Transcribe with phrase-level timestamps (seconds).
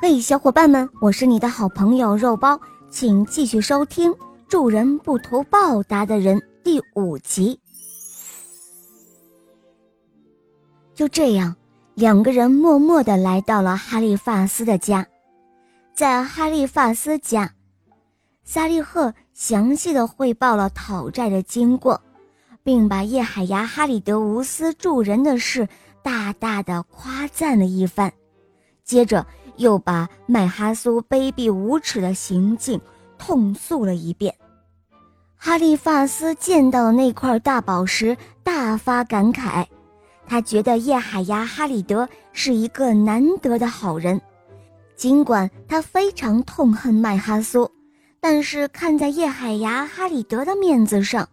[0.00, 4.12] 嘿，小伙伴们，我是你的好朋友肉包，请继续收听
[4.46, 7.58] 《助人不图报答的人》第五集。
[10.94, 11.56] 就这样，
[11.94, 15.04] 两个人默默的来到了哈利法斯的家。
[15.96, 17.52] 在哈利法斯家，
[18.44, 22.00] 萨利赫详细的汇报了讨债的经过，
[22.62, 25.68] 并把叶海牙哈里德无私助人的事
[26.04, 28.12] 大大的夸赞了一番，
[28.84, 29.26] 接着。
[29.58, 32.80] 又把麦哈苏卑鄙无耻的行径
[33.18, 34.34] 痛诉了一遍。
[35.36, 39.64] 哈利法斯见到那块大宝石，大发感慨。
[40.26, 44.20] 他觉得叶海牙哈里德是一个难得的好人，
[44.96, 47.70] 尽管他非常痛恨麦哈苏，
[48.20, 51.26] 但是看在叶海牙哈里德的面子上，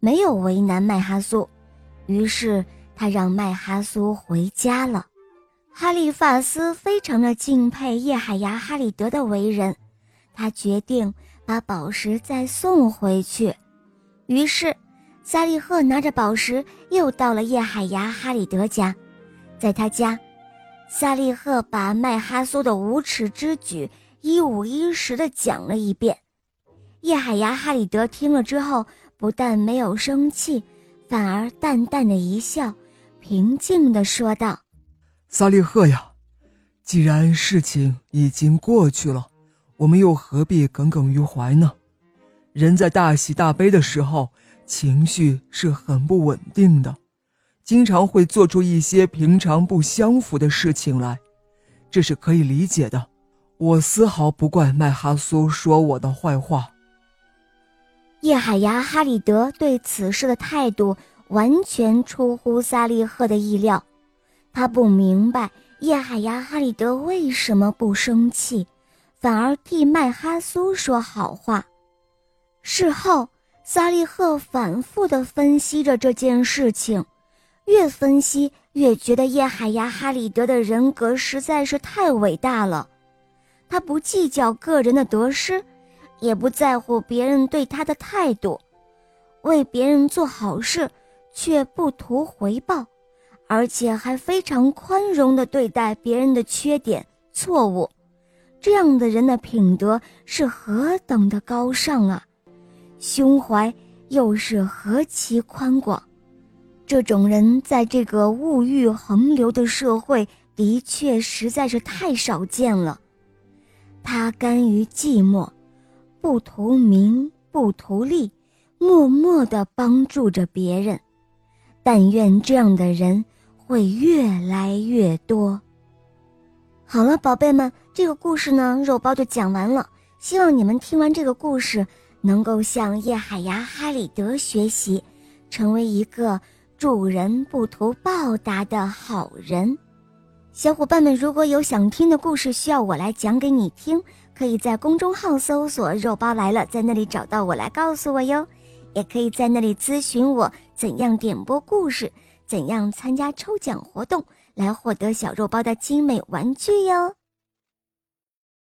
[0.00, 1.48] 没有为难麦哈苏。
[2.06, 5.06] 于是他让麦哈苏回家了。
[5.78, 9.76] 哈利法斯非常的敬佩叶海牙哈里德的为人，
[10.32, 11.12] 他决定
[11.44, 13.54] 把宝石再送回去。
[14.24, 14.74] 于是，
[15.22, 18.96] 萨利赫拿着宝石又到了叶海牙哈里德家。
[19.58, 20.18] 在他家，
[20.88, 23.90] 萨利赫把麦哈苏的无耻之举
[24.22, 26.16] 一五一十的讲了一遍。
[27.02, 28.86] 叶海牙哈里德听了之后，
[29.18, 30.64] 不但没有生气，
[31.06, 32.72] 反而淡淡的一笑，
[33.20, 34.58] 平静的说道。
[35.38, 36.12] 萨利赫呀，
[36.82, 39.26] 既然事情已经过去了，
[39.76, 41.74] 我们又何必耿耿于怀呢？
[42.54, 44.30] 人在大喜大悲的时候，
[44.64, 46.96] 情绪是很不稳定的，
[47.62, 51.18] 经常会做出一些平常不相符的事情来，
[51.90, 53.08] 这是可以理解的。
[53.58, 56.70] 我丝毫不怪麦哈苏说我的坏话。
[58.22, 60.96] 叶海牙哈里德对此事的态度
[61.28, 63.84] 完全出乎萨利赫的意料。
[64.56, 68.66] 他不明白叶海牙哈里德为什么不生气，
[69.20, 71.62] 反而替麦哈苏说好话。
[72.62, 73.28] 事后，
[73.62, 77.04] 萨利赫反复地分析着这件事情，
[77.66, 82.88] 越分析越觉得叶海牙哈里德的人格实在是太伟大了。
[83.68, 85.62] 他不计较个人的得失，
[86.18, 88.58] 也不在乎别人对他的态度，
[89.42, 90.88] 为别人做好事
[91.30, 92.86] 却不图回报。
[93.48, 97.88] 而且还非常宽容地对待别人的缺点、错误，
[98.60, 102.24] 这样的人的品德是何等的高尚啊！
[102.98, 103.72] 胸怀
[104.08, 106.02] 又是何其宽广，
[106.86, 110.26] 这种人在这个物欲横流的社会，
[110.56, 112.98] 的确实在是太少见了。
[114.02, 115.48] 他甘于寂寞，
[116.20, 118.32] 不图名，不图利，
[118.78, 120.98] 默默地帮助着别人。
[121.84, 123.24] 但愿这样的人。
[123.66, 125.60] 会越来越多。
[126.84, 129.88] 好了，宝贝们，这个故事呢，肉包就讲完了。
[130.20, 131.84] 希望你们听完这个故事，
[132.20, 135.02] 能够向叶海牙哈里德学习，
[135.50, 136.40] 成为一个
[136.78, 139.76] 助人不图报答的好人。
[140.52, 144.00] 小伙伴们，如果有想听的故事需要我来讲给你听，
[144.32, 148.46] 可以在公众号搜索“肉包来了”，在那里找到我来告诉我哟。
[148.94, 152.10] 也可以在那里咨询我怎样点播故事。
[152.46, 154.24] 怎样参加抽奖活动
[154.54, 157.15] 来获得小肉包的精美玩具哟？